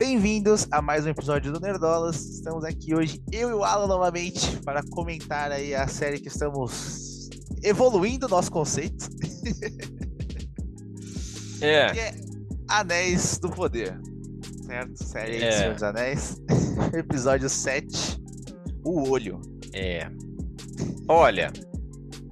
Bem-vindos 0.00 0.66
a 0.70 0.80
mais 0.80 1.04
um 1.04 1.10
episódio 1.10 1.52
do 1.52 1.60
Nerdolas. 1.60 2.16
Estamos 2.24 2.64
aqui 2.64 2.94
hoje, 2.94 3.22
eu 3.30 3.50
e 3.50 3.52
o 3.52 3.62
Alan 3.62 3.86
novamente, 3.86 4.56
para 4.64 4.82
comentar 4.88 5.52
aí 5.52 5.74
a 5.74 5.86
série 5.86 6.18
que 6.18 6.28
estamos 6.28 7.28
evoluindo 7.62 8.26
nosso 8.26 8.50
conceito. 8.50 9.06
É. 11.62 11.92
Que 11.92 12.00
é 12.00 12.14
Anéis 12.68 13.36
do 13.38 13.50
Poder. 13.50 14.00
Certo? 14.64 15.04
Série 15.04 15.36
É. 15.44 15.50
de 15.50 15.54
Senhor 15.56 15.74
dos 15.74 15.82
Anéis. 15.82 16.40
Episódio 16.96 17.50
7, 17.50 18.18
O 18.82 19.10
Olho. 19.10 19.38
É. 19.74 20.08
Olha, 21.06 21.52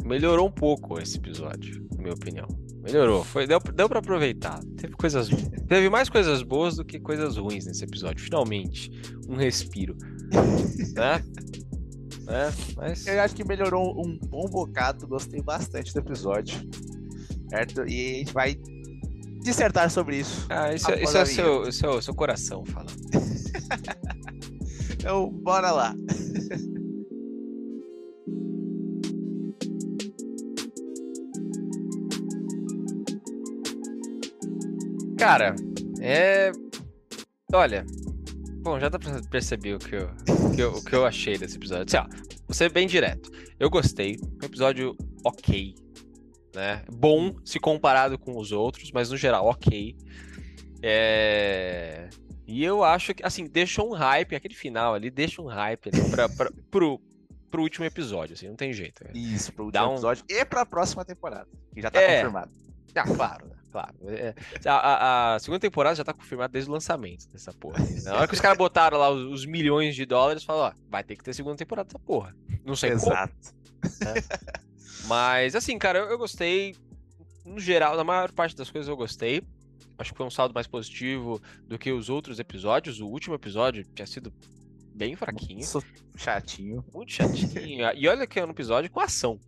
melhorou 0.02 0.48
um 0.48 0.50
pouco 0.50 0.98
esse 0.98 1.18
episódio, 1.18 1.86
na 1.94 2.02
minha 2.04 2.14
opinião. 2.14 2.48
Melhorou, 2.82 3.24
foi, 3.24 3.46
deu, 3.46 3.58
deu 3.60 3.88
pra 3.88 3.98
aproveitar. 3.98 4.60
Teve 4.76 4.94
coisas. 4.94 5.28
Teve 5.68 5.90
mais 5.90 6.08
coisas 6.08 6.42
boas 6.42 6.76
do 6.76 6.84
que 6.84 6.98
coisas 6.98 7.36
ruins 7.36 7.66
nesse 7.66 7.84
episódio. 7.84 8.22
Finalmente, 8.22 8.90
um 9.28 9.36
respiro. 9.36 9.96
né? 10.94 11.22
né? 12.24 12.52
Mas. 12.76 13.06
Eu 13.06 13.20
acho 13.20 13.34
que 13.34 13.44
melhorou 13.44 14.00
um 14.00 14.18
bom 14.18 14.46
bocado, 14.46 15.06
gostei 15.06 15.42
bastante 15.42 15.92
do 15.92 15.98
episódio. 15.98 16.58
Certo? 17.50 17.86
E 17.88 18.14
a 18.14 18.18
gente 18.18 18.32
vai 18.32 18.56
dissertar 19.42 19.90
sobre 19.90 20.18
isso. 20.18 20.46
Ah, 20.48 20.72
isso, 20.74 20.90
é- 20.90 21.02
isso 21.02 21.16
é 21.16 21.24
seu, 21.24 21.68
isso 21.68 21.86
é 21.86 21.88
o 21.88 22.02
seu 22.02 22.14
coração 22.14 22.64
falando. 22.64 22.92
Então, 25.00 25.30
bora 25.30 25.70
lá. 25.70 25.94
Cara, 35.18 35.54
é. 36.00 36.52
Olha. 37.52 37.84
Bom, 38.62 38.78
já 38.78 38.88
dá 38.88 38.98
pra 38.98 39.20
perceber 39.30 39.74
o 39.74 39.78
que 39.78 39.94
eu, 39.94 40.10
o 40.28 40.54
que 40.54 40.62
eu, 40.62 40.72
o 40.72 40.84
que 40.84 40.94
eu 40.94 41.06
achei 41.06 41.38
desse 41.38 41.56
episódio. 41.56 41.84
Assim, 41.86 41.96
ó, 41.96 42.16
vou 42.46 42.54
ser 42.54 42.70
bem 42.70 42.86
direto. 42.86 43.30
Eu 43.58 43.70
gostei. 43.70 44.16
Um 44.42 44.44
episódio 44.46 44.96
ok. 45.24 45.74
Né? 46.54 46.82
Bom 46.92 47.34
se 47.44 47.58
comparado 47.60 48.18
com 48.18 48.36
os 48.38 48.52
outros, 48.52 48.90
mas 48.92 49.10
no 49.10 49.16
geral, 49.16 49.46
ok. 49.46 49.96
É... 50.82 52.08
E 52.46 52.64
eu 52.64 52.82
acho 52.82 53.14
que, 53.14 53.24
assim, 53.24 53.44
deixou 53.44 53.90
um 53.90 53.94
hype, 53.94 54.34
aquele 54.34 54.54
final 54.54 54.94
ali, 54.94 55.10
deixa 55.10 55.42
um 55.42 55.46
hype 55.46 55.90
ali 55.92 56.10
pra, 56.10 56.28
pra, 56.30 56.50
pro, 56.70 57.00
pro 57.50 57.62
último 57.62 57.84
episódio, 57.84 58.34
assim, 58.34 58.48
não 58.48 58.56
tem 58.56 58.72
jeito. 58.72 59.04
né? 59.04 59.10
Isso, 59.14 59.52
pro 59.52 59.70
Dá 59.70 59.82
último 59.82 59.90
um- 59.92 59.94
episódio 59.96 60.24
e 60.28 60.44
pra 60.44 60.64
próxima 60.64 61.04
temporada. 61.04 61.46
Que 61.74 61.82
já 61.82 61.90
tá 61.90 62.00
É. 62.00 62.16
confirmado. 62.16 62.50
Ah, 62.94 63.02
claro, 63.04 63.46
né? 63.48 63.54
Claro. 63.70 63.94
É, 64.06 64.34
A, 64.64 64.72
a- 64.74 65.34
a 65.34 65.38
segunda 65.38 65.60
temporada 65.60 65.94
já 65.96 66.02
tá 66.04 66.14
confirmada 66.14 66.52
desde 66.52 66.70
o 66.70 66.72
lançamento 66.72 67.28
dessa 67.30 67.52
porra. 67.52 67.78
Na 68.04 68.14
hora 68.16 68.26
que 68.28 68.34
os 68.34 68.40
caras 68.40 68.56
botaram 68.56 68.96
lá 68.98 69.10
os, 69.10 69.22
os 69.40 69.46
milhões 69.46 69.94
de 69.94 70.06
dólares, 70.06 70.42
falaram, 70.44 70.74
ó, 70.76 70.80
vai 70.90 71.04
ter 71.04 71.16
que 71.16 71.22
ter 71.24 71.34
segunda 71.34 71.56
temporada 71.56 71.86
dessa 71.88 71.98
porra. 71.98 72.34
Não 72.64 72.74
sei 72.74 72.90
como, 72.96 73.02
Exato. 73.12 73.34
mas 75.06 75.54
assim, 75.54 75.78
cara, 75.78 75.98
eu, 76.00 76.06
eu 76.06 76.18
gostei. 76.18 76.74
No 77.44 77.58
geral, 77.60 77.96
na 77.96 78.04
maior 78.04 78.30
parte 78.32 78.54
das 78.56 78.70
coisas 78.70 78.88
eu 78.88 78.96
gostei. 78.96 79.42
Acho 79.98 80.12
que 80.12 80.16
foi 80.16 80.26
um 80.26 80.30
saldo 80.30 80.54
mais 80.54 80.66
positivo 80.66 81.40
do 81.66 81.78
que 81.78 81.90
os 81.90 82.08
outros 82.08 82.38
episódios. 82.38 83.00
O 83.00 83.06
último 83.06 83.34
episódio 83.34 83.84
tinha 83.94 84.06
sido 84.06 84.32
bem 84.94 85.16
fraquinho, 85.16 85.64
chatinho. 86.16 86.84
muito 86.94 87.12
chatinho. 87.12 87.90
E 87.94 88.06
olha 88.08 88.26
que 88.26 88.38
é 88.38 88.44
um 88.46 88.50
episódio 88.50 88.90
com 88.90 89.00
ação. 89.00 89.40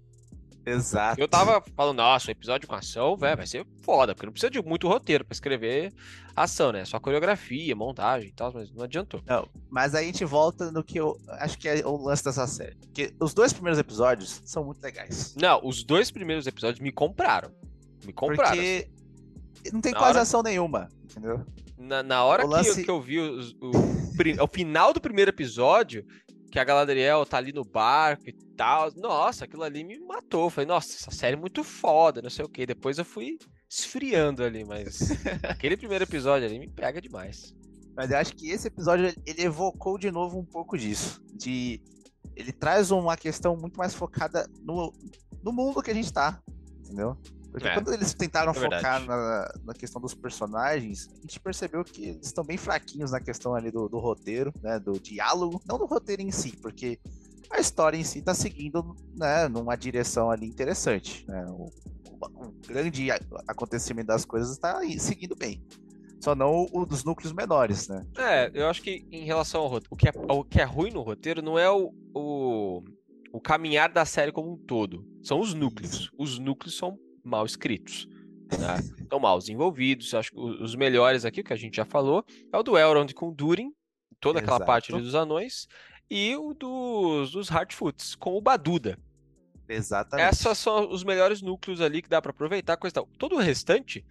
Exato. 0.65 1.21
Eu 1.21 1.27
tava 1.27 1.63
falando, 1.75 1.97
nossa, 1.99 2.29
um 2.29 2.33
episódio 2.33 2.69
com 2.69 2.75
ação, 2.75 3.17
velho, 3.17 3.37
vai 3.37 3.47
ser 3.47 3.67
foda, 3.83 4.15
porque 4.15 4.27
não 4.27 4.33
precisa 4.33 4.51
de 4.51 4.63
muito 4.63 4.87
roteiro 4.87 5.25
pra 5.25 5.33
escrever 5.33 5.93
ação, 6.37 6.71
né? 6.71 6.85
Só 6.85 7.01
coreografia, 7.01 7.75
montagem 7.75 8.29
e 8.29 8.33
tal, 8.33 8.53
mas 8.53 8.71
não 8.73 8.85
adiantou. 8.85 9.23
Não, 9.27 9.49
mas 9.71 9.95
aí 9.95 10.05
a 10.05 10.07
gente 10.07 10.25
volta 10.25 10.71
no 10.71 10.85
que 10.85 10.99
eu 11.01 11.19
acho 11.41 11.59
que 11.59 11.69
é 11.69 11.85
o 11.87 11.97
lance 11.97 12.23
dessa 12.25 12.47
série. 12.47 12.77
Porque 12.77 13.13
os 13.21 13.33
dois 13.35 13.53
primeiros 13.53 13.79
episódios 13.79 14.43
são 14.45 14.65
muito 14.65 14.83
legais. 14.83 15.35
Não, 15.41 15.61
os 15.65 15.83
dois 15.83 16.11
primeiros 16.11 16.47
episódios 16.47 16.81
me 16.81 16.93
compraram. 16.93 17.51
Me 18.05 18.13
compraram. 18.13 18.51
Porque 18.57 18.89
não 19.73 19.81
tem 19.81 19.93
Na 19.93 19.99
quase 19.99 20.13
hora- 20.13 20.23
ação 20.23 20.43
nenhuma, 20.43 20.89
entendeu? 21.05 21.45
Na, 21.79 22.03
na 22.03 22.23
hora 22.25 22.45
O 22.45 22.49
que, 22.49 22.55
lance- 22.55 22.81
eu, 22.81 22.85
que 22.85 22.91
eu 22.91 23.01
vi 23.01 23.19
o, 23.21 24.15
pri- 24.17 24.39
o 24.41 24.47
final 24.47 24.93
do 24.93 25.01
primeiro 25.01 25.31
episódio, 25.31 26.05
que 26.53 26.59
a 26.59 26.65
Galadriel 26.65 27.25
tá 27.25 27.39
ali 27.39 27.53
no 27.53 27.65
barco 27.65 28.29
e 28.29 28.33
tal, 28.61 28.93
nossa, 28.97 29.47
aquilo 29.47 29.63
ali 29.63 29.83
me 29.83 29.99
matou. 30.01 30.51
Falei, 30.51 30.69
nossa, 30.69 30.95
essa 30.95 31.11
série 31.11 31.35
é 31.35 31.41
muito 31.41 31.65
foda, 31.65 32.21
não 32.21 32.29
sei 32.29 32.45
o 32.45 32.49
quê. 32.49 32.67
Depois 32.67 32.99
eu 32.99 33.07
fui 33.07 33.39
esfriando 33.67 34.45
ali, 34.45 34.67
mas 34.67 34.99
aquele 35.49 35.79
primeiro 35.79 36.05
episódio 36.05 36.47
ali 36.47 36.59
me 36.59 36.69
pega 36.69 37.01
demais. 37.01 37.55
Mas 37.97 38.11
eu 38.11 38.19
acho 38.19 38.37
que 38.37 38.51
esse 38.51 38.69
episódio 38.69 39.07
ele 39.25 39.43
evocou 39.43 39.97
de 39.97 40.11
novo 40.11 40.39
um 40.39 40.45
pouco 40.45 40.77
disso. 40.77 41.23
De 41.33 41.81
ele 42.37 42.53
traz 42.53 42.91
uma 42.91 43.17
questão 43.17 43.57
muito 43.57 43.79
mais 43.79 43.95
focada 43.95 44.47
no, 44.61 44.93
no 45.43 45.53
mundo 45.53 45.83
que 45.83 45.91
a 45.91 45.95
gente 45.95 46.13
tá, 46.13 46.39
entendeu? 46.81 47.17
Porque 47.51 47.67
É, 47.67 47.75
quando 47.75 47.93
eles 47.95 48.13
tentaram 48.13 48.53
é 48.53 48.55
focar 48.55 49.05
na, 49.07 49.55
na 49.65 49.73
questão 49.73 50.03
dos 50.03 50.15
personagens, 50.15 51.09
a 51.17 51.21
gente 51.23 51.41
percebeu 51.41 51.83
que 51.83 52.11
eles 52.11 52.27
estão 52.27 52.45
bem 52.45 52.59
fraquinhos 52.59 53.11
na 53.11 53.21
questão 53.21 53.55
ali 53.55 53.71
do, 53.71 53.89
do 53.89 53.99
roteiro, 53.99 54.53
né? 54.63 54.79
Do 54.79 55.01
diálogo, 55.01 55.63
não 55.67 55.79
do 55.79 55.87
roteiro 55.87 56.21
em 56.21 56.31
si, 56.31 56.57
porque 56.61 57.01
a 57.51 57.59
história 57.61 57.97
em 57.97 58.05
si 58.05 58.23
tá 58.23 58.35
seguindo, 58.35 58.95
né, 59.17 59.49
numa 59.49 59.77
direção 59.77 60.31
ali 60.31 60.47
interessante, 60.47 61.25
né? 61.29 61.45
O, 61.49 61.65
o- 61.65 62.47
o 62.49 62.53
grande 62.67 63.09
acontecimento 63.49 64.07
das 64.09 64.25
coisas 64.25 64.57
tá 64.59 64.79
aí 64.79 64.99
seguindo 65.01 65.35
bem. 65.35 65.63
Só 66.21 66.35
não 66.35 66.67
o 66.71 66.85
dos 66.85 67.03
núcleos 67.03 67.33
menores, 67.33 67.89
né? 67.89 68.07
É, 68.19 68.51
eu 68.55 68.69
acho 68.69 68.83
que 68.83 69.07
em 69.11 69.25
relação 69.25 69.63
ao 69.63 69.69
roteiro, 69.69 69.89
o 69.91 69.97
que 69.97 70.09
é, 70.09 70.13
o 70.29 70.45
que 70.45 70.61
é 70.61 70.65
ruim 70.65 70.91
no 70.91 71.01
roteiro 71.01 71.41
não 71.41 71.59
é 71.59 71.71
o, 71.71 71.95
o, 72.15 72.85
o 73.33 73.41
caminhar 73.41 73.91
da 73.91 74.05
série 74.05 74.31
como 74.31 74.53
um 74.53 74.57
todo, 74.57 75.03
são 75.23 75.41
os 75.41 75.55
núcleos. 75.55 76.11
Os 76.19 76.39
núcleos 76.39 76.77
são 76.77 76.99
mal 77.25 77.47
escritos, 77.47 78.07
né? 78.53 78.77
São 79.11 79.19
mal 79.19 79.39
desenvolvidos. 79.39 80.13
Acho 80.15 80.31
que 80.31 80.39
os 80.39 80.75
melhores 80.77 81.25
aqui, 81.25 81.43
que 81.43 81.53
a 81.53 81.57
gente 81.57 81.77
já 81.77 81.85
falou, 81.87 82.23
é 82.53 82.57
o 82.59 82.63
do 82.63 82.77
Elrond 82.79 83.13
com 83.15 83.29
o 83.31 83.35
Durin, 83.35 83.73
toda 84.21 84.39
aquela 84.41 84.57
Exato. 84.59 84.67
parte 84.67 84.93
dos 84.93 85.15
anões, 85.15 85.67
e 86.11 86.35
o 86.37 86.53
dos, 86.53 87.33
dos 87.33 87.49
Hardfoots 87.49 88.17
com 88.17 88.37
o 88.37 88.41
Baduda. 88.41 88.99
Exatamente. 89.69 90.33
Esses 90.33 90.59
são 90.59 90.91
os 90.91 91.05
melhores 91.05 91.41
núcleos 91.41 91.81
ali 91.81 92.03
que 92.03 92.09
dá 92.09 92.21
pra 92.21 92.31
aproveitar, 92.31 92.77
coisa 92.77 92.93
e 92.93 92.95
tal. 92.95 93.09
Todo 93.17 93.37
o 93.37 93.39
restante, 93.39 94.05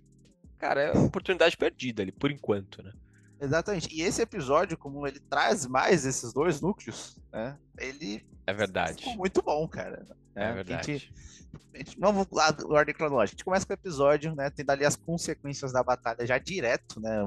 cara, 0.57 0.81
é 0.81 0.97
oportunidade 0.97 1.57
perdida 1.57 2.01
ali, 2.01 2.11
por 2.13 2.31
enquanto, 2.31 2.81
né? 2.81 2.93
Exatamente. 3.41 3.87
E 3.93 4.01
esse 4.01 4.21
episódio, 4.21 4.77
como 4.77 5.05
ele 5.07 5.19
traz 5.19 5.65
mais 5.65 6.05
esses 6.05 6.33
dois 6.33 6.59
núcleos, 6.61 7.17
né? 7.31 7.57
Ele 7.77 8.25
É 8.45 8.53
verdade. 8.53 8.97
ficou 9.03 9.15
muito 9.15 9.41
bom, 9.41 9.67
cara. 9.67 10.05
É 10.35 10.47
né? 10.47 10.53
verdade. 10.53 10.91
A 10.91 10.93
gente, 10.93 11.13
a 11.73 11.77
gente- 11.77 11.99
vamos 11.99 12.27
lá, 12.31 12.55
ordem 12.65 12.93
cronológica. 12.93 13.33
A 13.33 13.37
gente 13.37 13.43
começa 13.45 13.65
com 13.65 13.73
o 13.73 13.75
episódio, 13.75 14.35
né? 14.35 14.49
Tendo 14.49 14.69
ali 14.69 14.85
as 14.85 14.95
consequências 14.95 15.71
da 15.71 15.83
batalha 15.83 16.25
já 16.25 16.37
direto, 16.37 16.99
né? 16.99 17.17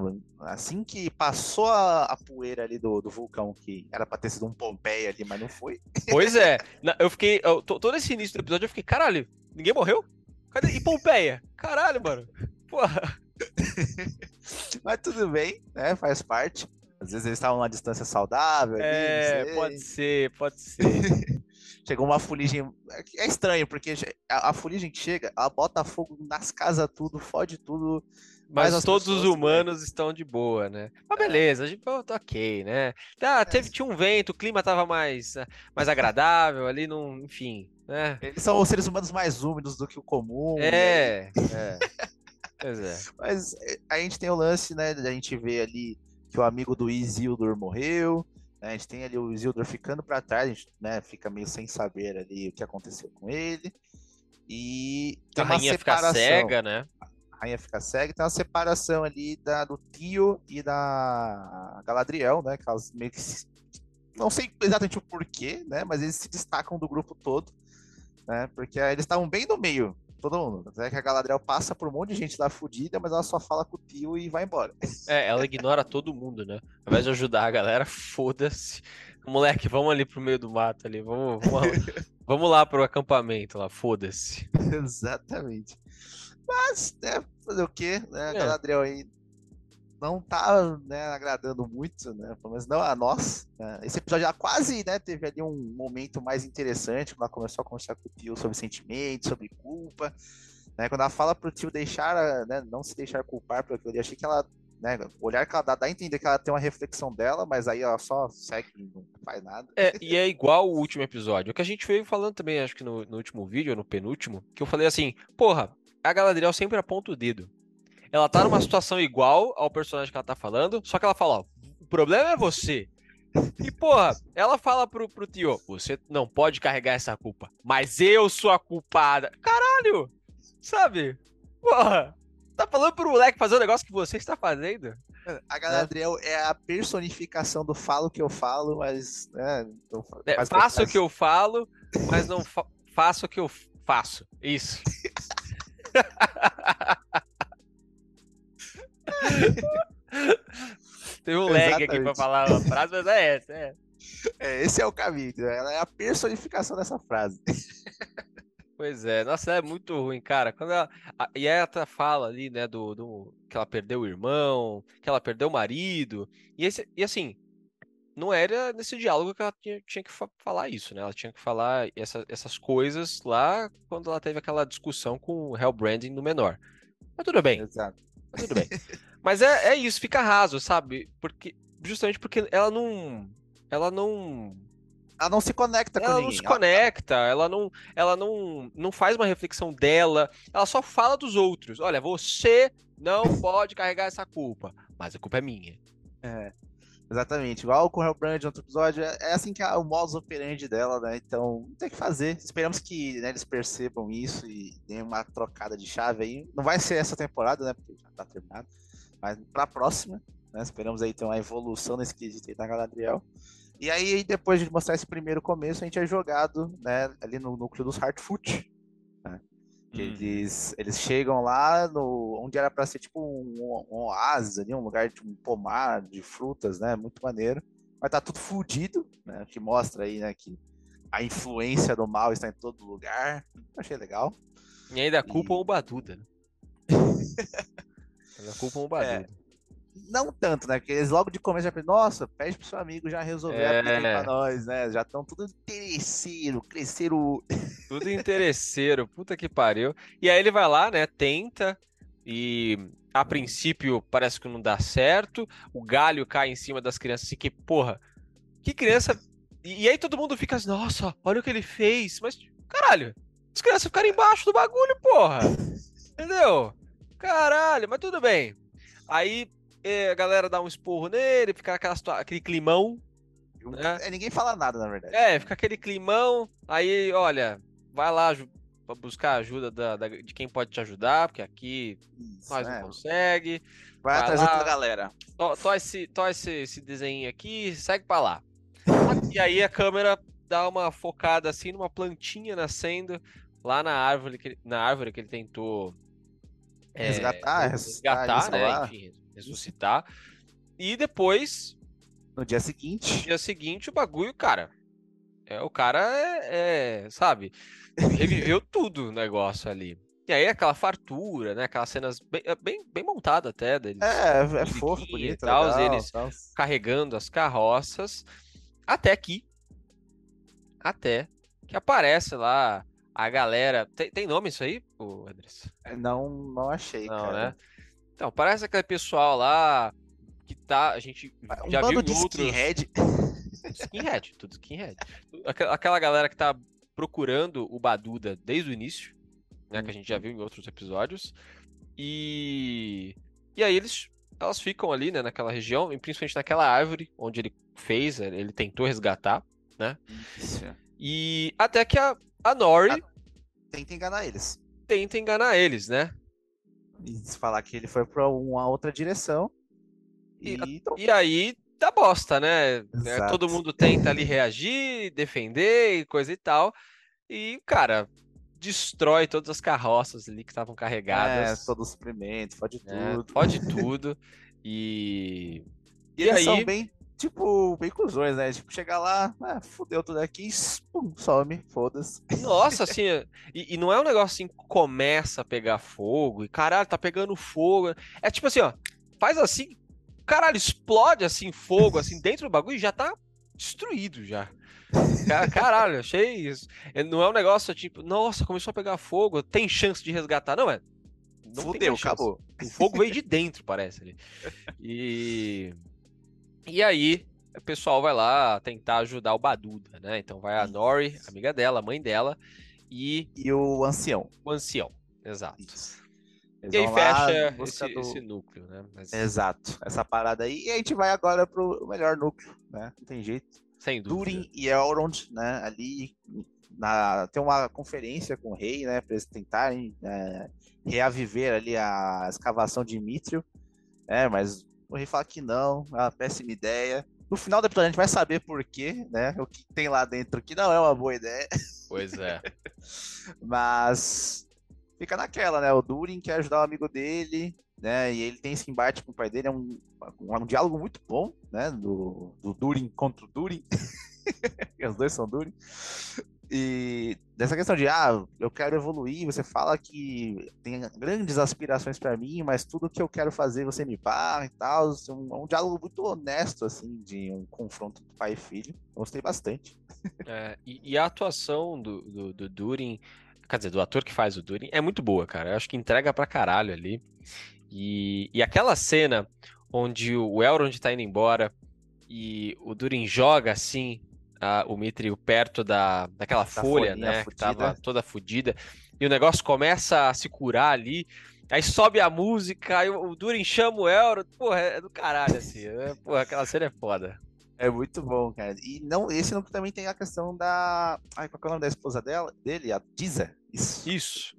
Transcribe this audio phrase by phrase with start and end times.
[0.41, 4.47] Assim que passou a, a poeira ali do, do vulcão, que era pra ter sido
[4.47, 5.81] um Pompeia ali, mas não foi.
[6.11, 6.59] Pois é.
[6.99, 7.41] Eu fiquei.
[7.43, 10.05] eu- to- todo esse início do episódio eu fiquei, caralho, ninguém morreu?
[10.51, 10.69] Cadê?
[10.73, 11.43] E Pompeia?
[11.57, 12.29] Caralho, mano.
[12.69, 13.19] Porra.
[14.83, 15.95] Mas tudo bem, né?
[15.97, 16.69] Faz parte.
[17.01, 18.77] Às vezes eles estavam numa distância saudável.
[18.77, 19.55] ali, É, sei.
[19.55, 20.83] pode ser, pode ser.
[21.87, 22.73] Chegou uma fuligem.
[23.17, 23.95] É estranho, porque
[24.31, 28.03] a, a fuligem que chega, ela bota fogo nas casas tudo, fode tudo.
[28.49, 30.91] Mas as todos os humanos estão de boa, né?
[31.09, 32.93] Mas beleza, a gente tá ok, né?
[33.19, 35.35] Tá, teve, tinha um vento, o clima tava mais,
[35.75, 38.19] mais agradável ali, não, enfim, né?
[38.21, 40.57] Eles são os seres humanos mais úmidos do que o comum.
[40.59, 41.33] e aí- É,
[42.69, 42.99] é.
[43.19, 44.91] Mas é, a gente tem o lance, né?
[44.91, 45.99] A gente vê ali
[46.31, 48.27] que o amigo do Isildur morreu.
[48.61, 51.47] né, A gente tem ali o Isildur ficando pra trás, a gente né, fica meio
[51.47, 53.73] sem saber ali o que aconteceu com ele.
[54.49, 56.15] E tem A uma rainha fica separação.
[56.23, 56.89] cega, né?
[57.01, 62.57] A rainha fica cega, tem uma separação ali da, do tio e da Galadriel, né?
[62.57, 63.47] Que elas meio que se-
[64.17, 65.85] não sei exatamente o porquê, né?
[65.85, 67.51] Mas eles se destacam do grupo todo,
[68.27, 68.47] né?
[68.55, 70.73] Porque eles estavam bem no meio todo mundo.
[70.79, 73.41] É que a Galadriel passa por um monte de gente lá fudida, mas ela só
[73.41, 74.73] fala com o tio e vai embora.
[75.09, 76.61] É, ela ignora todo mundo, né?
[76.87, 78.81] Ao invés de ajudar a galera, foda-se.
[79.27, 81.87] Moleque, vamos ali pro meio do mato ali, vamos, vamos,
[82.27, 84.49] vamos lá pro acampamento lá, foda-se.
[84.73, 85.77] Exatamente.
[86.47, 88.03] Mas, né, fazer o quê?
[88.11, 88.21] Né?
[88.21, 88.35] A é.
[88.35, 89.07] Galadriel aí
[90.03, 92.37] não tá né, agradando muito, né?
[92.43, 93.49] Pelo menos não a nós.
[93.57, 93.81] Né?
[93.85, 97.65] Esse episódio já quase né, teve ali um momento mais interessante, quando ela começou a
[97.65, 100.13] conversar com o tio sobre sentimentos, sobre culpa.
[100.77, 100.89] Né?
[100.89, 104.17] Quando ela fala pro tio deixar, né, não se deixar culpar por aquilo, eu achei
[104.17, 104.45] que ela.
[104.81, 107.47] Né, o olhar que ela dá, dá a entender que ela tem uma reflexão dela,
[107.47, 109.69] mas aí ela só segue e não faz nada.
[109.77, 111.53] É, e é igual o último episódio.
[111.53, 114.43] O que a gente veio falando também, acho que no, no último vídeo, no penúltimo,
[114.53, 115.71] que eu falei assim, porra,
[116.03, 117.49] a Galadriel sempre aponta o dedo.
[118.13, 121.39] Ela tá numa situação igual ao personagem que ela tá falando, só que ela fala,
[121.39, 121.45] ó,
[121.81, 122.87] o problema é você.
[123.59, 128.29] E, porra, ela fala pro, pro tio, você não pode carregar essa culpa, mas eu
[128.29, 129.33] sou a culpada.
[129.41, 130.11] Caralho!
[130.61, 131.19] Sabe?
[131.59, 132.15] Porra,
[132.55, 134.95] tá falando pro moleque fazer o negócio que você está fazendo?
[135.49, 136.33] A Galadriel é.
[136.33, 139.31] é a personificação do falo que eu falo, mas.
[139.33, 141.67] Né, não, é, faço o que eu falo,
[142.11, 143.51] mas não fa faço o que eu
[143.87, 144.27] faço.
[144.43, 144.83] Isso.
[151.25, 151.91] Tem um lag Exatamente.
[151.91, 153.53] aqui pra falar a frase, mas é essa.
[153.53, 153.75] É.
[154.39, 154.63] é.
[154.63, 155.33] esse é o caminho.
[155.39, 157.41] Ela é a personificação dessa frase.
[158.77, 160.53] Pois é, nossa, é muito ruim, cara.
[160.53, 164.83] Quando ela, a, e ela fala ali, né, do, do, que ela perdeu o irmão,
[165.01, 166.29] que ela perdeu o marido.
[166.59, 167.37] E, esse, e assim,
[168.17, 171.01] não era nesse diálogo que ela tinha, tinha que fa falar isso, né?
[171.01, 175.57] Ela tinha que falar essa, essas coisas lá quando ela teve aquela discussão com o
[175.57, 176.59] Hellbranding no menor.
[177.17, 177.61] Mas tudo bem.
[177.61, 177.97] Exato.
[178.33, 178.69] Mas tudo bem.
[179.23, 181.09] Mas é, é isso, fica raso, sabe?
[181.21, 183.29] Porque justamente porque ela não
[183.71, 184.57] ela não
[185.19, 186.25] ela não se conecta ela com ninguém.
[186.25, 190.83] Ela não se conecta, ela não ela não não faz uma reflexão dela, ela só
[190.83, 191.79] fala dos outros.
[191.81, 195.79] Olha, você não pode carregar essa culpa, mas a culpa é minha.
[196.23, 196.53] É.
[197.11, 200.15] Exatamente, igual com o Hellbrand no outro episódio, é, é assim que é o modus
[200.15, 201.17] operandi dela, né?
[201.17, 202.39] Então, não tem o que fazer.
[202.39, 206.49] Esperamos que né, eles percebam isso e deem uma trocada de chave aí.
[206.57, 207.75] Não vai ser essa temporada, né?
[207.75, 208.67] Porque já tá terminado.
[209.23, 210.21] Mas pra próxima,
[210.53, 210.61] né?
[210.61, 213.23] Esperamos aí ter uma evolução nesse quesito aí da Galadriel.
[213.81, 217.57] E aí, depois de mostrar esse primeiro começo, a gente é jogado né, ali no
[217.57, 218.71] núcleo dos Heartfoot.
[219.25, 219.41] Né?
[219.95, 220.01] Uhum.
[220.01, 224.85] Eles, eles chegam lá no onde era para ser tipo um, um, oásis ali, um
[224.85, 226.95] lugar de um pomar de frutas, né?
[226.97, 227.63] Muito maneiro.
[228.01, 229.45] Mas tá tudo fudido, né?
[229.49, 230.59] Que mostra aí, né, que
[231.11, 233.45] a influência do mal está em todo lugar.
[233.77, 234.33] Achei legal.
[234.93, 235.57] E ainda culpa e...
[235.57, 236.17] o Baduda.
[236.17, 236.25] Né?
[238.49, 239.11] A culpa é um barulho.
[239.11, 239.27] É,
[240.09, 240.79] não tanto, né?
[240.79, 243.81] Porque eles logo de começo já pensam, nossa, pede pro seu amigo já resolver é...
[243.81, 244.91] a pra nós, né?
[244.91, 247.43] Já estão tudo interesseiro, cresceram.
[247.89, 249.95] Tudo interesseiro, puta que pariu.
[250.21, 251.07] E aí ele vai lá, né?
[251.07, 251.79] Tenta
[252.25, 252.79] e
[253.13, 255.47] a princípio parece que não dá certo.
[255.75, 258.01] O galho cai em cima das crianças, assim que, porra,
[258.63, 259.21] que criança.
[259.63, 262.19] E aí todo mundo fica assim, nossa, olha o que ele fez.
[262.21, 263.15] Mas, caralho,
[263.55, 265.41] as crianças ficaram embaixo do bagulho, porra.
[266.13, 266.75] Entendeu?
[267.23, 268.57] Caralho, mas tudo bem.
[269.07, 269.49] Aí
[269.85, 273.01] eh, a galera dá um esporro nele, fica aquela, aquele climão.
[273.65, 273.99] Né?
[274.01, 275.15] É, ninguém fala nada, na verdade.
[275.15, 276.51] É, fica aquele climão.
[276.67, 277.61] Aí, olha,
[277.95, 278.35] vai lá
[278.85, 282.75] pra buscar ajuda da, da, de quem pode te ajudar, porque aqui Isso, nós é.
[282.75, 283.63] não consegue.
[284.03, 285.13] Vai, vai atrás lá, da galera.
[285.39, 288.43] To, to, esse, to esse, esse desenho aqui, segue pra lá.
[289.33, 293.23] e aí a câmera dá uma focada assim numa plantinha nascendo
[293.63, 295.95] lá na árvore que, na árvore que ele tentou
[296.95, 298.85] é, resgatar, resgatar, né?
[298.85, 300.05] Enfim, ressuscitar.
[300.79, 301.77] E depois.
[302.37, 303.19] No dia seguinte.
[303.19, 304.71] No dia seguinte, o bagulho, cara.
[305.47, 307.53] É, o cara é, é sabe,
[307.99, 309.99] reviveu tudo o negócio ali.
[310.27, 311.65] E aí aquela fartura, né?
[311.65, 314.01] Aquelas cenas bem, é, bem, bem montadas até deles.
[314.01, 315.41] É, é fofo, bonito.
[315.41, 316.31] Tal, legal, eles tal.
[316.55, 318.25] carregando as carroças.
[318.87, 319.45] Até que.
[320.81, 321.29] Até
[321.73, 322.85] que aparece lá
[323.15, 323.89] a galera.
[323.95, 325.71] Tem, tem nome isso aí, o Andrés?
[325.99, 327.33] Não, não achei, não, cara.
[327.33, 327.55] né?
[328.15, 329.93] Então, parece aquele pessoal lá
[330.47, 330.93] que tá.
[330.93, 331.35] A gente
[331.67, 332.41] um já viu de outros.
[332.41, 332.91] Skinhead.
[333.75, 334.97] Skinhead, tudo skinhead.
[335.71, 336.57] Aquela galera que tá
[336.97, 339.15] procurando o Baduda desde o início,
[339.71, 339.83] né?
[339.83, 341.35] Que a gente já viu em outros episódios.
[341.97, 343.15] E.
[343.57, 344.09] E aí eles.
[344.41, 349.45] Elas ficam ali, né, naquela região, principalmente naquela árvore onde ele fez, ele tentou resgatar,
[349.79, 349.97] né?
[350.37, 350.65] Isso.
[350.99, 353.03] E até que a, a Nori.
[353.71, 354.61] Tenta enganar eles.
[354.87, 356.13] Tenta enganar eles, né?
[357.05, 359.51] E falar que ele foi pra uma outra direção.
[360.41, 362.79] E, e, e aí dá bosta, né?
[363.07, 366.73] É, todo mundo tenta ali reagir, defender e coisa e tal.
[367.31, 368.09] E, cara,
[368.59, 371.63] destrói todas as carroças ali que estavam carregadas.
[371.63, 373.15] É, todo o suprimento, fode né?
[373.15, 373.33] tudo.
[373.33, 374.19] Fode tudo.
[374.65, 375.63] E.
[376.17, 378.53] E, E eles aí- são bem, tipo, bem cuzões, né?
[378.53, 380.49] Tipo, chega lá, ah, fudeu tudo aqui,
[380.93, 382.23] pum, some, foda-se.
[382.41, 383.03] Nossa, assim,
[383.55, 386.99] e, e não é um negócio assim que começa a pegar fogo e caralho, tá
[386.99, 387.95] pegando fogo.
[388.21, 388.73] É tipo assim, ó,
[389.21, 389.77] faz assim,
[390.27, 393.15] caralho, explode assim fogo assim dentro do bagulho e já tá
[393.55, 394.49] destruído já.
[395.27, 396.69] Ca- Caralho, achei isso.
[396.93, 400.57] É, Não é um negócio tipo, nossa, começou a pegar fogo, tem chance de resgatar.
[400.57, 400.81] Não, é.
[401.55, 402.39] Não Fudeu, acabou.
[402.63, 404.17] O fogo veio de dentro, parece ali.
[404.81, 405.75] E.
[406.67, 407.27] E aí,
[407.57, 410.19] o pessoal vai lá tentar ajudar o Baduda, né?
[410.19, 410.67] Então vai a.
[410.67, 412.37] Nori, amiga dela, a mãe dela,
[412.91, 414.29] e E o ancião.
[414.45, 414.93] o ancião.
[415.25, 415.63] Exato.
[415.63, 416.03] Isso.
[416.63, 418.85] Eles E aí fecha esse, do- esse núcleo, né?
[418.95, 420.65] Mas, Exato, essa parada aí.
[420.67, 422.93] E a gente vai agora pro melhor núcleo, né?
[422.99, 423.61] Não tem jeito.
[423.79, 424.17] sem dúvida.
[424.31, 425.61] Durin e Elrond, né?
[425.65, 426.17] Ali
[426.79, 429.01] na, tem uma conferência com o rei, né?
[429.01, 430.49] Para eles tentarem é,
[430.87, 433.45] reaviver ali a escavação de Mithril,
[434.09, 434.29] né?
[434.29, 437.07] Mas o rei fala que não, é uma péssima ideia.
[437.31, 439.35] No final do episódio a gente vai saber por quê, né?
[439.39, 441.49] O que tem lá dentro que não é uma boa ideia,
[441.89, 442.43] Pois é.
[443.41, 444.47] mas
[444.99, 445.73] fica naquela, né?
[445.73, 448.13] O Durin quer ajudar o amigo dele, né?
[448.13, 449.81] E ele tem esse embate com o pai dele, é um,
[450.21, 451.71] um, um diálogo muito bom, né?
[451.71, 453.65] Do, do Durin contra o Durin.
[454.87, 455.55] Os dois são Durin.
[456.55, 462.15] E dessa questão de, ah, eu quero evoluir, você fala que tem grandes aspirações para
[462.15, 464.91] mim, mas tudo que eu quero fazer você me barra e tal.
[464.91, 468.75] É um, um diálogo muito honesto, assim, de um confronto do pai e filho.
[468.95, 469.75] Gostei bastante.
[470.27, 473.01] É, e, e a atuação do, do, do Durin,
[473.49, 475.53] quer dizer, do ator que faz o Durin, é muito boa, cara.
[475.53, 477.01] Eu acho que entrega pra caralho ali.
[477.71, 479.27] E, e aquela cena
[479.73, 481.51] onde o Elrond tá indo embora
[482.11, 484.03] e o Durin joga assim
[484.45, 487.25] a- o Mithril perto da, daquela folha, folhinha né?
[487.25, 487.81] Que tava fudida.
[487.83, 488.57] toda fodida.
[489.01, 491.07] E o negócio começa a se curar ali.
[491.51, 494.27] Aí sobe a música, aí o Durin chama o Elrond.
[494.39, 495.67] Porra, é do caralho, assim.
[495.67, 497.21] É, porra, aquela cena é foda.
[497.59, 498.57] É muito bom, cara.
[498.63, 500.99] E não, esse núcleo também tem a questão da.
[501.17, 502.33] Ai, qual é o nome da esposa dela?
[502.45, 502.73] Dele?
[502.73, 503.35] A Diza.
[503.53, 503.89] Isso.
[503.89, 504.37] Isso.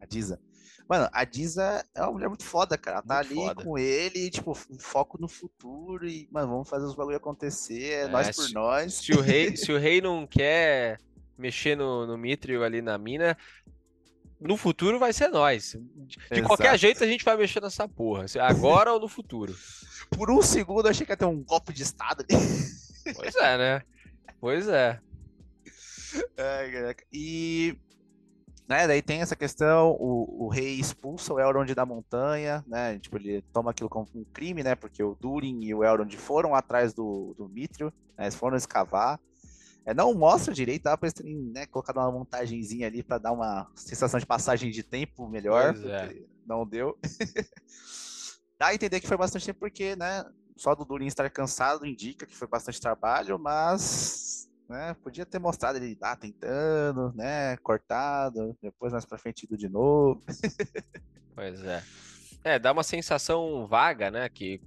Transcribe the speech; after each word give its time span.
A 0.00 0.06
Diza. 0.06 0.40
Mano, 0.88 1.08
a 1.12 1.24
Diza 1.24 1.84
é 1.94 2.02
uma 2.02 2.12
mulher 2.12 2.28
muito 2.28 2.44
foda, 2.44 2.76
cara. 2.76 2.98
Ela 2.98 3.02
tá 3.06 3.14
Muito 3.24 3.26
ali 3.40 3.48
foda. 3.48 3.64
com 3.64 3.78
ele, 3.78 4.30
tipo, 4.30 4.54
foco 4.78 5.18
no 5.18 5.26
futuro 5.28 6.06
e, 6.06 6.28
mano, 6.30 6.48
vamos 6.48 6.68
fazer 6.68 6.84
os 6.84 6.94
bagulho 6.94 7.16
acontecer, 7.16 7.84
é, 7.84 8.00
É, 8.02 8.08
nós 8.08 8.36
por 8.36 8.44
se- 8.46 8.52
nós. 8.54 8.94
Se 8.94 9.12
o 9.12 9.20
rei, 9.22 9.56
se 9.56 9.72
o 9.72 9.78
rei 9.78 10.00
não 10.02 10.26
quer 10.26 10.98
mexer 11.38 11.74
no, 11.76 12.06
no 12.06 12.18
Mithril 12.18 12.62
ali 12.62 12.82
na 12.82 12.98
mina, 12.98 13.36
no 14.38 14.58
futuro 14.58 14.98
vai 14.98 15.12
ser 15.14 15.28
nós. 15.28 15.74
De 16.06 16.18
de 16.30 16.42
qualquer 16.42 16.64
Exato. 16.66 16.78
jeito 16.78 17.02
a 17.02 17.06
gente 17.06 17.24
vai 17.24 17.36
mexer 17.36 17.62
nessa 17.62 17.88
porra. 17.88 18.26
Agora 18.42 18.92
ou 18.92 19.00
no 19.00 19.08
futuro. 19.08 19.56
Por 20.14 20.30
um 20.30 20.42
segundo 20.42 20.84
eu 20.86 20.90
achei 20.90 21.06
que 21.06 21.12
ia 21.12 21.16
ter 21.16 21.24
um 21.24 21.42
golpe 21.42 21.72
de 21.72 21.82
estado 21.82 22.22
ali. 22.28 23.14
Pois 23.14 23.34
é, 23.36 23.56
né? 23.58 23.82
Pois 24.38 24.68
é. 24.68 25.00
Caraca. 26.36 27.04
E 27.12 27.76
né, 28.66 28.86
daí 28.86 29.02
tem 29.02 29.20
essa 29.20 29.36
questão, 29.36 29.90
o, 30.00 30.46
o 30.46 30.48
rei 30.48 30.80
expulsa 30.80 31.34
o 31.34 31.40
Elrond 31.40 31.74
da 31.74 31.84
montanha, 31.84 32.64
né? 32.66 32.98
Tipo, 32.98 33.18
ele 33.18 33.42
toma 33.52 33.70
aquilo 33.70 33.90
como 33.90 34.08
um 34.14 34.24
crime, 34.24 34.62
né? 34.62 34.74
Porque 34.74 35.02
o 35.02 35.14
Durin 35.14 35.62
e 35.62 35.74
o 35.74 35.84
Elrond 35.84 36.16
foram 36.16 36.54
atrás 36.54 36.94
do, 36.94 37.34
do 37.36 37.46
Mithril, 37.46 37.92
né? 38.16 38.24
Eles 38.24 38.34
foram 38.34 38.56
escavar. 38.56 39.20
É, 39.84 39.92
não 39.92 40.14
mostra 40.14 40.54
direito, 40.54 40.84
dá 40.84 40.96
pra 40.96 41.06
eles 41.06 41.12
terem 41.12 41.36
né, 41.52 41.66
colocado 41.66 41.98
uma 41.98 42.10
montagenzinha 42.10 42.86
ali 42.86 43.02
pra 43.02 43.18
dar 43.18 43.32
uma 43.32 43.70
sensação 43.74 44.18
de 44.18 44.24
passagem 44.24 44.70
de 44.70 44.82
tempo 44.82 45.28
melhor, 45.28 45.74
é. 45.76 46.22
não 46.46 46.66
deu. 46.66 46.98
dá 48.58 48.68
a 48.68 48.74
entender 48.74 48.98
que 48.98 49.06
foi 49.06 49.18
bastante 49.18 49.44
tempo, 49.44 49.60
porque, 49.60 49.94
né? 49.94 50.24
Só 50.56 50.74
do 50.74 50.86
Durin 50.86 51.06
estar 51.06 51.28
cansado 51.28 51.84
indica 51.84 52.24
que 52.24 52.34
foi 52.34 52.48
bastante 52.48 52.80
trabalho, 52.80 53.38
mas 53.38 54.48
né, 54.68 54.94
podia 55.02 55.26
ter 55.26 55.38
mostrado 55.38 55.78
ele 55.78 55.96
lá 56.00 56.16
tentando, 56.16 57.12
né? 57.14 57.56
Cortado, 57.58 58.56
depois 58.62 58.92
mais 58.92 59.04
pra 59.04 59.18
frente 59.18 59.44
ido 59.44 59.56
de 59.56 59.68
novo. 59.68 60.22
Pois 61.34 61.62
é. 61.64 61.82
É, 62.44 62.58
dá 62.58 62.72
uma 62.72 62.82
sensação 62.82 63.66
vaga, 63.66 64.10
né? 64.10 64.28
Que 64.28 64.60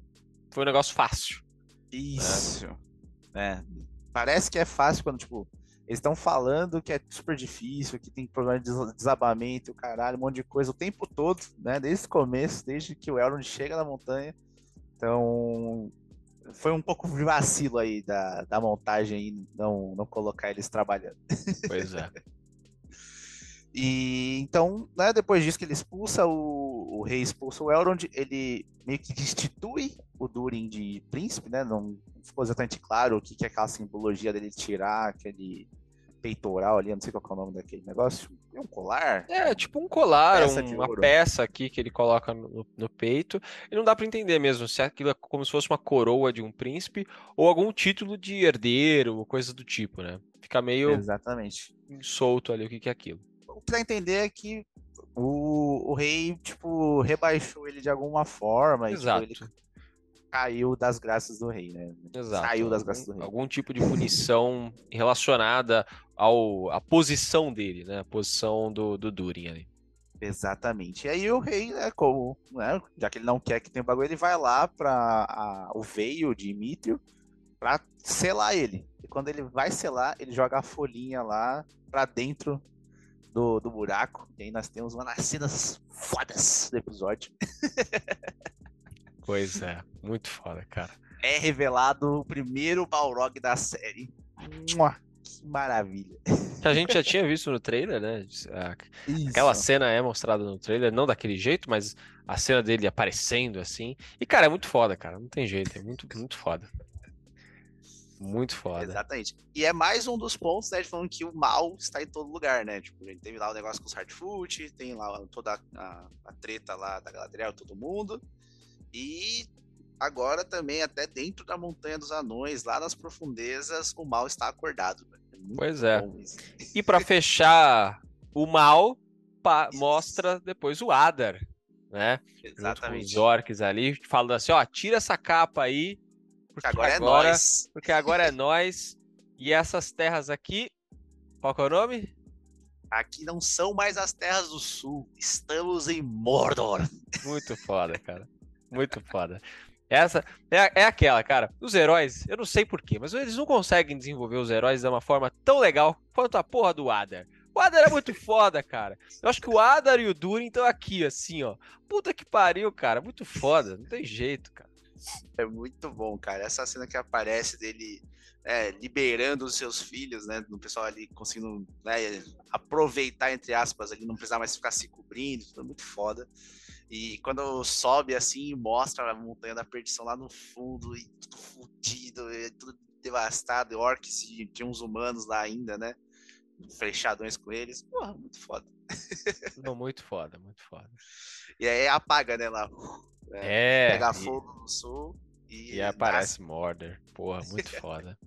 foi 0.51 0.63
um 0.63 0.65
negócio 0.65 0.93
fácil. 0.93 1.43
Isso. 1.91 2.67
É. 3.33 3.61
Parece 4.11 4.49
que 4.49 4.57
é 4.59 4.65
fácil 4.65 5.03
quando, 5.03 5.19
tipo, 5.19 5.47
eles 5.87 5.99
estão 5.99 6.15
falando 6.15 6.81
que 6.81 6.91
é 6.91 6.99
super 7.09 7.35
difícil, 7.35 7.99
que 7.99 8.09
tem 8.11 8.27
problema 8.27 8.59
de 8.59 8.69
des- 8.69 8.93
desabamento, 8.95 9.73
caralho, 9.73 10.17
um 10.17 10.21
monte 10.21 10.35
de 10.35 10.43
coisa 10.43 10.71
o 10.71 10.73
tempo 10.73 11.07
todo, 11.07 11.41
né? 11.59 11.79
Desde 11.79 12.05
o 12.05 12.09
começo, 12.09 12.65
desde 12.65 12.95
que 12.95 13.11
o 13.11 13.19
Elrond 13.19 13.43
chega 13.43 13.77
na 13.77 13.85
montanha. 13.85 14.35
Então, 14.95 15.91
foi 16.53 16.71
um 16.71 16.81
pouco 16.81 17.07
vacilo 17.07 17.77
aí 17.77 18.01
da, 18.01 18.43
da 18.43 18.59
montagem 18.61 19.47
não, 19.55 19.95
não 19.95 20.05
colocar 20.05 20.49
eles 20.49 20.69
trabalhando. 20.69 21.17
Pois 21.67 21.93
é. 21.93 22.09
E 23.79 24.39
então, 24.39 24.89
né, 24.97 25.13
depois 25.13 25.43
disso 25.43 25.59
que 25.59 25.63
ele 25.63 25.73
expulsa 25.73 26.25
o, 26.25 26.99
o 26.99 27.03
rei 27.03 27.21
expulsa 27.21 27.63
o 27.63 27.71
Elrond, 27.71 28.09
ele 28.11 28.65
meio 28.87 28.97
que 28.97 29.13
destitui 29.13 29.95
o 30.17 30.27
Durin 30.27 30.67
de 30.67 31.03
príncipe, 31.11 31.47
né? 31.47 31.63
Não 31.63 31.95
ficou 32.23 32.43
exatamente 32.43 32.79
claro 32.79 33.17
o 33.17 33.21
que, 33.21 33.35
que 33.35 33.45
é 33.45 33.47
aquela 33.47 33.67
simbologia 33.67 34.33
dele 34.33 34.49
tirar 34.49 35.09
aquele 35.09 35.67
peitoral 36.27 36.77
ali, 36.77 36.89
eu 36.89 36.95
não 36.95 37.01
sei 37.01 37.11
qual 37.11 37.23
é 37.29 37.33
o 37.33 37.35
nome 37.35 37.53
daquele 37.53 37.83
negócio. 37.85 38.29
É 38.53 38.59
um 38.59 38.65
colar? 38.67 39.25
É, 39.29 39.53
tipo 39.55 39.79
um 39.79 39.87
colar, 39.87 40.41
Peça 40.41 40.63
um- 40.63 40.73
uma 40.75 40.95
peça 40.95 41.43
aqui 41.43 41.69
que 41.69 41.79
ele 41.79 41.89
coloca 41.89 42.33
no, 42.33 42.65
no 42.75 42.89
peito. 42.89 43.41
E 43.71 43.75
não 43.75 43.83
dá 43.83 43.95
pra 43.95 44.05
entender 44.05 44.39
mesmo 44.39 44.67
se 44.67 44.81
aquilo 44.81 45.09
é 45.09 45.13
como 45.13 45.45
se 45.45 45.51
fosse 45.51 45.69
uma 45.69 45.77
coroa 45.77 46.33
de 46.33 46.41
um 46.41 46.51
príncipe 46.51 47.05
ou 47.35 47.47
algum 47.47 47.71
título 47.71 48.17
de 48.17 48.43
herdeiro, 48.45 49.17
ou 49.17 49.25
coisa 49.25 49.53
do 49.53 49.63
tipo, 49.63 50.01
né? 50.01 50.19
Fica 50.41 50.61
meio 50.61 50.91
Exatamente. 50.91 51.73
solto 52.01 52.51
ali 52.51 52.65
o 52.65 52.69
que 52.69 52.79
que 52.79 52.89
é 52.89 52.91
aquilo. 52.91 53.19
O 53.47 53.61
que 53.61 53.71
dá 53.71 53.77
a 53.77 53.81
entender 53.81 54.25
é 54.25 54.29
que 54.29 54.65
o, 55.15 55.91
o 55.91 55.93
rei, 55.93 56.35
tipo, 56.43 57.01
rebaixou 57.01 57.67
ele 57.67 57.81
de 57.81 57.89
alguma 57.89 58.23
forma 58.25 58.87
e 58.89 58.93
tipo, 58.93 59.03
Exato. 59.03 59.23
ele 59.23 59.35
caiu 60.31 60.75
das 60.75 60.99
graças 60.99 61.39
do 61.39 61.47
rei, 61.47 61.71
né? 61.73 61.93
Exato. 62.13 62.47
Saiu 62.47 62.69
das 62.69 62.83
graças 62.83 63.05
do 63.05 63.13
rei. 63.13 63.21
algum 63.21 63.47
tipo 63.47 63.73
de 63.73 63.79
punição 63.79 64.73
relacionada 64.91 65.85
ao 66.15 66.69
à 66.71 66.81
posição 66.81 67.53
dele, 67.53 67.83
né? 67.83 67.99
A 67.99 68.05
posição 68.05 68.71
do, 68.71 68.97
do 68.97 69.11
Durin 69.11 69.47
ali. 69.47 69.67
Exatamente. 70.19 71.05
E 71.05 71.09
aí 71.09 71.31
o 71.31 71.39
rei, 71.39 71.71
né, 71.71 71.91
como, 71.91 72.37
né, 72.51 72.81
já 72.97 73.09
que 73.09 73.19
ele 73.19 73.25
não 73.25 73.39
quer 73.39 73.59
que 73.59 73.69
tenha 73.69 73.83
o 73.83 73.85
bagulho, 73.85 74.07
ele 74.07 74.15
vai 74.15 74.35
lá 74.35 74.67
para 74.67 75.69
o 75.75 75.83
veio 75.83 76.33
de 76.33 76.53
Mithril 76.53 76.99
pra 77.59 77.79
selar 77.99 78.55
ele. 78.55 78.87
E 79.03 79.07
quando 79.07 79.29
ele 79.29 79.43
vai 79.43 79.69
selar, 79.71 80.15
ele 80.19 80.31
joga 80.31 80.59
a 80.59 80.63
folhinha 80.63 81.21
lá 81.21 81.63
pra 81.91 82.05
dentro 82.05 82.61
do, 83.31 83.59
do 83.59 83.69
buraco. 83.69 84.27
E 84.37 84.43
aí 84.43 84.51
nós 84.51 84.67
temos 84.67 84.95
uma 84.95 85.05
das 85.05 85.23
cenas 85.25 85.81
fodas 85.91 86.69
do 86.71 86.77
episódio. 86.77 87.31
Pois 89.27 89.61
é, 89.61 89.83
muito 90.01 90.29
foda, 90.29 90.65
cara. 90.69 90.89
É 91.21 91.37
revelado 91.37 92.21
o 92.21 92.25
primeiro 92.25 92.87
Balrog 92.87 93.37
da 93.41 93.57
série. 93.57 94.09
Mua! 94.73 94.95
Que 95.21 95.45
maravilha. 95.45 96.17
Que 96.61 96.67
a 96.67 96.73
gente 96.73 96.93
já 96.93 97.03
tinha 97.03 97.27
visto 97.27 97.51
no 97.51 97.59
trailer, 97.59 97.99
né? 97.99 98.25
Aquela 99.29 99.51
Isso. 99.51 99.63
cena 99.63 99.89
é 99.89 100.01
mostrada 100.01 100.45
no 100.45 100.57
trailer, 100.57 100.93
não 100.93 101.05
daquele 101.05 101.35
jeito, 101.35 101.69
mas 101.69 101.93
a 102.25 102.37
cena 102.37 102.63
dele 102.63 102.87
aparecendo 102.87 103.59
assim. 103.59 103.97
E, 104.17 104.25
cara, 104.25 104.45
é 104.45 104.49
muito 104.49 104.69
foda, 104.69 104.95
cara. 104.95 105.19
Não 105.19 105.27
tem 105.27 105.45
jeito, 105.45 105.77
é 105.77 105.81
muito, 105.81 106.07
muito 106.17 106.37
foda. 106.37 106.69
Muito 108.21 108.55
foda. 108.55 108.85
Exatamente. 108.85 109.35
E 109.53 109.65
é 109.65 109.73
mais 109.73 110.07
um 110.07 110.17
dos 110.17 110.37
pontos, 110.37 110.71
né, 110.71 110.81
de 110.81 110.87
falando 110.87 111.09
que 111.09 111.25
o 111.25 111.35
mal 111.35 111.75
está 111.77 112.01
em 112.01 112.07
todo 112.07 112.31
lugar, 112.31 112.63
né? 112.63 112.79
Tipo, 112.79 113.03
a 113.03 113.09
gente 113.09 113.19
teve 113.19 113.37
lá 113.37 113.51
o 113.51 113.53
negócio 113.53 113.81
com 113.81 113.87
os 113.89 113.93
Hardfoot, 113.93 114.71
tem 114.71 114.95
lá 114.95 115.21
toda 115.29 115.53
a, 115.53 115.59
a, 115.75 116.07
a 116.23 116.33
treta 116.33 116.75
lá 116.75 117.01
da 117.01 117.11
Galadriel, 117.11 117.51
todo 117.51 117.75
mundo. 117.75 118.21
E 118.93 119.45
agora 119.99 120.43
também, 120.43 120.81
até 120.81 121.07
dentro 121.07 121.45
da 121.45 121.57
Montanha 121.57 121.97
dos 121.97 122.11
Anões, 122.11 122.63
lá 122.63 122.79
nas 122.79 122.95
profundezas, 122.95 123.93
o 123.95 124.05
mal 124.05 124.27
está 124.27 124.47
acordado. 124.47 125.05
É 125.13 125.37
pois 125.55 125.83
é. 125.83 126.03
E 126.73 126.81
para 126.81 126.99
fechar 126.99 128.01
o 128.33 128.45
mal, 128.45 128.97
mostra 129.73 130.39
depois 130.39 130.81
o 130.81 130.91
Adar, 130.91 131.39
né? 131.91 132.19
Exatamente. 132.43 133.05
Os 133.05 133.15
orcs 133.15 133.61
ali, 133.61 133.99
falando 134.07 134.33
assim, 134.33 134.51
ó, 134.51 134.63
tira 134.65 134.97
essa 134.97 135.17
capa 135.17 135.63
aí, 135.63 135.99
porque 136.53 136.67
agora, 136.67 136.95
agora 136.95 137.27
é 137.27 137.29
nós. 137.29 137.69
Porque 137.71 137.91
agora 137.91 138.27
é 138.27 138.31
nós. 138.31 138.97
E 139.37 139.53
essas 139.53 139.91
terras 139.91 140.27
aqui, 140.27 140.71
qual 141.39 141.53
que 141.53 141.61
é 141.61 141.65
o 141.65 141.69
nome? 141.69 142.17
Aqui 142.89 143.23
não 143.23 143.39
são 143.39 143.73
mais 143.73 143.97
as 143.97 144.11
terras 144.11 144.49
do 144.49 144.57
sul, 144.57 145.07
estamos 145.19 145.87
em 145.87 146.01
Mordor. 146.01 146.81
Muito 147.23 147.55
foda, 147.55 147.99
cara. 147.99 148.27
Muito 148.69 149.01
foda. 149.01 149.41
Essa 149.89 150.23
é, 150.51 150.81
é 150.81 150.83
aquela, 150.83 151.23
cara. 151.23 151.49
Os 151.61 151.73
heróis, 151.73 152.25
eu 152.27 152.37
não 152.37 152.45
sei 152.45 152.65
porquê, 152.65 152.99
mas 152.99 153.13
eles 153.13 153.37
não 153.37 153.45
conseguem 153.45 153.97
desenvolver 153.97 154.35
os 154.35 154.49
heróis 154.49 154.81
de 154.81 154.87
uma 154.87 154.99
forma 154.99 155.31
tão 155.45 155.59
legal 155.59 155.99
quanto 156.13 156.37
a 156.37 156.43
porra 156.43 156.73
do 156.73 156.89
Adar. 156.89 157.25
O 157.55 157.59
Adar 157.59 157.87
é 157.87 157.89
muito 157.89 158.13
foda, 158.13 158.61
cara. 158.61 158.99
Eu 159.21 159.29
acho 159.29 159.41
que 159.41 159.49
o 159.49 159.57
Adar 159.57 159.99
e 159.99 160.07
o 160.07 160.13
Durin 160.13 160.47
estão 160.47 160.65
aqui, 160.65 161.05
assim, 161.05 161.41
ó. 161.41 161.55
Puta 161.87 162.13
que 162.13 162.25
pariu, 162.25 162.71
cara. 162.71 163.01
Muito 163.01 163.25
foda. 163.25 163.77
Não 163.77 163.85
tem 163.85 164.03
jeito, 164.03 164.51
cara. 164.51 164.69
É 165.37 165.45
muito 165.45 165.89
bom, 165.89 166.17
cara. 166.17 166.43
Essa 166.43 166.65
cena 166.65 166.85
que 166.85 166.97
aparece 166.97 167.57
dele 167.57 168.01
é, 168.43 168.71
liberando 168.71 169.45
os 169.45 169.55
seus 169.55 169.81
filhos, 169.81 170.27
né? 170.27 170.45
O 170.49 170.57
pessoal 170.57 170.85
ali 170.85 171.07
conseguindo 171.07 171.67
né, 171.83 172.23
aproveitar, 172.51 173.31
entre 173.31 173.53
aspas, 173.53 173.91
ali, 173.91 174.05
não 174.05 174.15
precisar 174.15 174.39
mais 174.39 174.55
ficar 174.55 174.71
se 174.71 174.87
cobrindo, 174.87 175.45
tudo 175.45 175.65
muito 175.65 175.83
foda. 175.83 176.27
E 176.89 177.17
quando 177.19 177.63
sobe 177.63 178.15
assim, 178.15 178.55
mostra 178.55 179.11
a 179.11 179.15
montanha 179.15 179.53
da 179.53 179.65
perdição 179.65 180.05
lá 180.05 180.15
no 180.15 180.29
fundo, 180.29 180.95
e 180.95 181.05
tudo 181.21 181.37
fudido, 181.37 182.23
tudo 182.57 182.77
devastado, 183.01 183.73
e 183.73 183.75
orcs 183.75 184.23
e 184.23 184.45
tinha 184.45 184.65
uns 184.65 184.81
humanos 184.81 185.25
lá 185.27 185.41
ainda, 185.41 185.77
né? 185.77 185.93
Fechadões 186.79 187.35
com 187.37 187.51
eles. 187.51 187.83
Porra, 187.83 188.13
muito 188.13 188.39
foda. 188.39 188.65
Não, 189.63 189.75
muito 189.75 190.03
foda, 190.03 190.39
muito 190.39 190.61
foda. 190.63 190.89
E 191.59 191.67
aí 191.67 191.87
apaga, 191.87 192.37
né, 192.37 192.49
lá. 192.49 192.69
É. 193.33 193.87
é 193.87 193.91
pega 193.91 194.13
fogo 194.13 194.53
no 194.53 194.67
sul 194.67 195.19
e. 195.49 195.75
E 195.75 195.81
aparece 195.81 196.41
Mordor. 196.41 196.97
Porra, 197.13 197.41
muito 197.51 197.69
foda. 197.79 198.17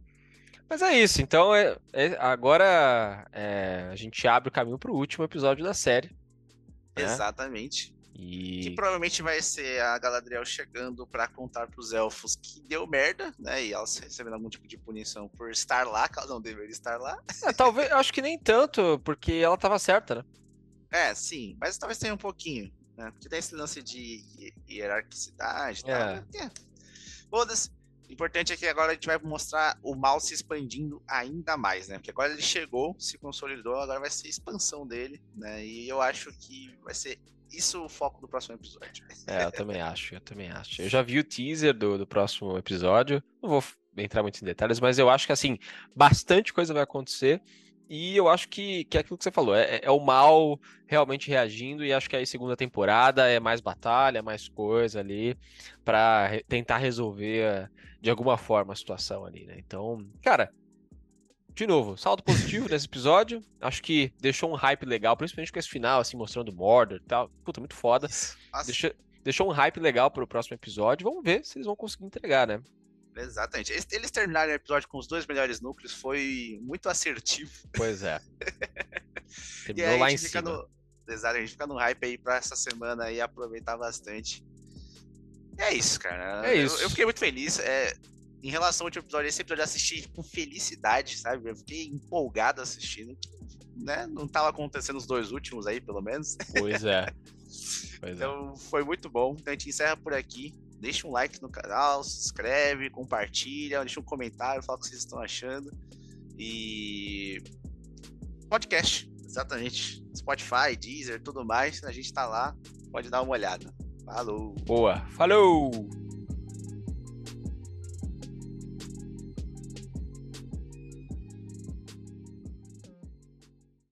Mas 0.68 0.82
é 0.82 0.96
isso, 0.96 1.20
então 1.20 1.52
é, 1.52 1.76
é 1.92 2.16
agora 2.20 3.26
é, 3.32 3.88
a 3.90 3.96
gente 3.96 4.28
abre 4.28 4.48
o 4.48 4.52
caminho 4.52 4.78
para 4.78 4.92
o 4.92 4.96
último 4.96 5.24
episódio 5.24 5.64
da 5.64 5.74
série. 5.74 6.08
Né? 6.96 7.02
Exatamente. 7.02 7.92
E... 8.20 8.60
Que 8.64 8.70
provavelmente 8.72 9.22
vai 9.22 9.40
ser 9.40 9.80
a 9.80 9.98
Galadriel 9.98 10.44
chegando 10.44 11.06
para 11.06 11.26
contar 11.26 11.66
para 11.68 11.80
os 11.80 11.92
elfos 11.92 12.36
que 12.36 12.60
deu 12.62 12.86
merda, 12.86 13.32
né? 13.38 13.64
E 13.64 13.72
elas 13.72 13.96
recebendo 13.98 14.34
algum 14.34 14.50
tipo 14.50 14.68
de 14.68 14.76
punição 14.76 15.28
por 15.28 15.50
estar 15.50 15.86
lá, 15.86 16.08
que 16.08 16.18
ela 16.18 16.28
não 16.28 16.40
deveria 16.40 16.70
estar 16.70 16.98
lá. 16.98 17.18
É, 17.44 17.52
talvez, 17.52 17.90
acho 17.92 18.12
que 18.12 18.20
nem 18.20 18.38
tanto, 18.38 19.00
porque 19.04 19.32
ela 19.32 19.54
estava 19.54 19.78
certa, 19.78 20.16
né? 20.16 20.24
É, 20.92 21.14
sim, 21.14 21.56
mas 21.60 21.78
talvez 21.78 21.98
tenha 21.98 22.12
um 22.12 22.18
pouquinho 22.18 22.70
né? 23.00 23.10
Porque 23.10 23.28
tem 23.28 23.38
esse 23.38 23.54
lance 23.54 23.82
de 23.82 24.52
hierarquicidade 24.68 25.82
e 25.86 25.90
é. 25.90 26.20
Né? 26.20 26.50
Foda-se. 27.30 27.70
O 28.08 28.12
importante 28.12 28.52
é 28.52 28.56
que 28.56 28.66
agora 28.66 28.90
a 28.90 28.94
gente 28.94 29.06
vai 29.06 29.16
mostrar 29.18 29.78
o 29.82 29.94
mal 29.94 30.20
se 30.20 30.34
expandindo 30.34 31.00
ainda 31.06 31.56
mais, 31.56 31.86
né? 31.86 31.96
Porque 31.96 32.10
agora 32.10 32.32
ele 32.32 32.42
chegou, 32.42 32.94
se 32.98 33.16
consolidou, 33.16 33.76
agora 33.76 34.00
vai 34.00 34.10
ser 34.10 34.26
a 34.26 34.30
expansão 34.30 34.86
dele, 34.86 35.22
né? 35.34 35.64
E 35.64 35.88
eu 35.88 36.02
acho 36.02 36.32
que 36.32 36.76
vai 36.82 36.92
ser 36.92 37.18
isso 37.52 37.84
o 37.84 37.88
foco 37.88 38.20
do 38.20 38.28
próximo 38.28 38.54
episódio. 38.54 39.04
É, 39.26 39.44
eu 39.44 39.52
também 39.52 39.80
acho, 39.80 40.14
eu 40.14 40.20
também 40.20 40.50
acho. 40.50 40.82
Eu 40.82 40.88
já 40.88 41.02
vi 41.02 41.18
o 41.18 41.24
teaser 41.24 41.74
do, 41.74 41.98
do 41.98 42.06
próximo 42.06 42.56
episódio, 42.56 43.22
não 43.42 43.50
vou 43.50 43.64
entrar 43.96 44.22
muito 44.22 44.40
em 44.40 44.44
detalhes, 44.44 44.80
mas 44.80 44.98
eu 44.98 45.10
acho 45.10 45.26
que, 45.26 45.32
assim, 45.32 45.58
bastante 45.94 46.52
coisa 46.52 46.72
vai 46.72 46.82
acontecer. 46.82 47.42
E 47.88 48.16
eu 48.16 48.28
acho 48.28 48.48
que, 48.48 48.84
que 48.84 48.96
é 48.96 49.00
aquilo 49.00 49.18
que 49.18 49.24
você 49.24 49.32
falou, 49.32 49.54
é, 49.56 49.80
é 49.82 49.90
o 49.90 49.98
mal 49.98 50.60
realmente 50.86 51.28
reagindo, 51.28 51.84
e 51.84 51.92
acho 51.92 52.08
que 52.08 52.14
aí 52.14 52.24
segunda 52.24 52.56
temporada 52.56 53.26
é 53.26 53.40
mais 53.40 53.60
batalha, 53.60 54.18
é 54.18 54.22
mais 54.22 54.48
coisa 54.48 55.00
ali, 55.00 55.36
para 55.84 56.28
re 56.28 56.44
tentar 56.44 56.78
resolver 56.78 57.68
de 58.00 58.08
alguma 58.08 58.36
forma 58.36 58.72
a 58.72 58.76
situação 58.76 59.24
ali, 59.24 59.44
né? 59.44 59.56
Então, 59.58 60.06
cara, 60.22 60.52
de 61.54 61.66
novo, 61.66 61.96
saldo 61.96 62.22
positivo 62.22 62.68
nesse 62.68 62.86
episódio. 62.86 63.44
Acho 63.60 63.82
que 63.82 64.12
deixou 64.20 64.50
um 64.50 64.54
hype 64.54 64.84
legal, 64.84 65.16
principalmente 65.16 65.52
com 65.52 65.58
esse 65.58 65.68
final, 65.68 66.00
assim, 66.00 66.16
mostrando 66.16 66.52
Mordor 66.52 66.98
e 66.98 67.06
tal. 67.06 67.28
Puta, 67.44 67.60
muito 67.60 67.74
foda. 67.74 68.08
Deixou, 68.64 68.92
deixou 69.22 69.48
um 69.48 69.52
hype 69.52 69.78
legal 69.78 70.10
pro 70.10 70.26
próximo 70.26 70.54
episódio. 70.54 71.04
Vamos 71.08 71.22
ver 71.22 71.44
se 71.44 71.58
eles 71.58 71.66
vão 71.66 71.76
conseguir 71.76 72.06
entregar, 72.06 72.46
né? 72.46 72.62
Exatamente. 73.16 73.72
Eles 73.90 74.10
terminarem 74.10 74.54
o 74.54 74.56
episódio 74.56 74.88
com 74.88 74.98
os 74.98 75.06
dois 75.06 75.26
melhores 75.26 75.60
núcleos 75.60 75.92
foi 75.92 76.58
muito 76.62 76.88
assertivo. 76.88 77.52
Pois 77.74 78.02
é. 78.02 78.20
Terminou 79.66 79.98
lá 79.98 80.10
em 80.10 80.16
cima. 80.16 80.42
No... 80.42 80.68
Exato, 81.08 81.36
a 81.36 81.40
gente 81.40 81.52
fica 81.52 81.66
no 81.66 81.74
hype 81.74 82.04
aí 82.04 82.16
pra 82.16 82.36
essa 82.36 82.54
semana 82.54 83.10
e 83.10 83.20
aproveitar 83.20 83.76
bastante. 83.76 84.44
E 85.58 85.62
é 85.62 85.74
isso, 85.74 85.98
cara. 85.98 86.46
É 86.46 86.54
isso. 86.54 86.76
Eu, 86.76 86.82
eu 86.82 86.90
fiquei 86.90 87.04
muito 87.04 87.18
feliz. 87.18 87.58
É, 87.58 87.92
em 88.42 88.50
relação 88.50 88.84
ao 88.84 88.88
último 88.88 89.04
episódio, 89.04 89.28
esse 89.28 89.42
episódio 89.42 89.60
eu 89.60 89.64
assisti 89.64 90.08
com 90.08 90.22
felicidade, 90.22 91.18
sabe? 91.18 91.50
Eu 91.50 91.56
fiquei 91.56 91.86
empolgado 91.86 92.60
assistindo. 92.60 93.16
Né? 93.76 94.06
Não 94.06 94.28
tava 94.28 94.48
acontecendo 94.48 94.96
os 94.96 95.06
dois 95.06 95.32
últimos 95.32 95.66
aí, 95.66 95.80
pelo 95.80 96.00
menos. 96.00 96.36
Pois 96.58 96.84
é. 96.84 97.06
Pois 98.00 98.12
é. 98.12 98.14
então 98.14 98.54
é. 98.54 98.58
foi 98.70 98.84
muito 98.84 99.08
bom. 99.08 99.36
Então 99.38 99.50
a 99.50 99.54
gente 99.54 99.68
encerra 99.68 99.96
por 99.96 100.14
aqui 100.14 100.54
deixa 100.80 101.06
um 101.06 101.10
like 101.10 101.40
no 101.42 101.48
canal, 101.48 102.02
se 102.02 102.18
inscreve, 102.18 102.90
compartilha, 102.90 103.80
deixa 103.80 104.00
um 104.00 104.02
comentário, 104.02 104.62
fala 104.62 104.78
o 104.78 104.80
que 104.80 104.88
vocês 104.88 105.00
estão 105.00 105.20
achando. 105.20 105.70
E 106.38 107.42
podcast, 108.48 109.08
exatamente. 109.24 110.02
Spotify, 110.16 110.74
Deezer, 110.76 111.22
tudo 111.22 111.44
mais, 111.44 111.84
a 111.84 111.92
gente 111.92 112.12
tá 112.12 112.26
lá, 112.26 112.56
pode 112.90 113.10
dar 113.10 113.22
uma 113.22 113.32
olhada. 113.32 113.72
Falou. 114.04 114.54
Boa. 114.64 115.06
Falou. 115.10 115.99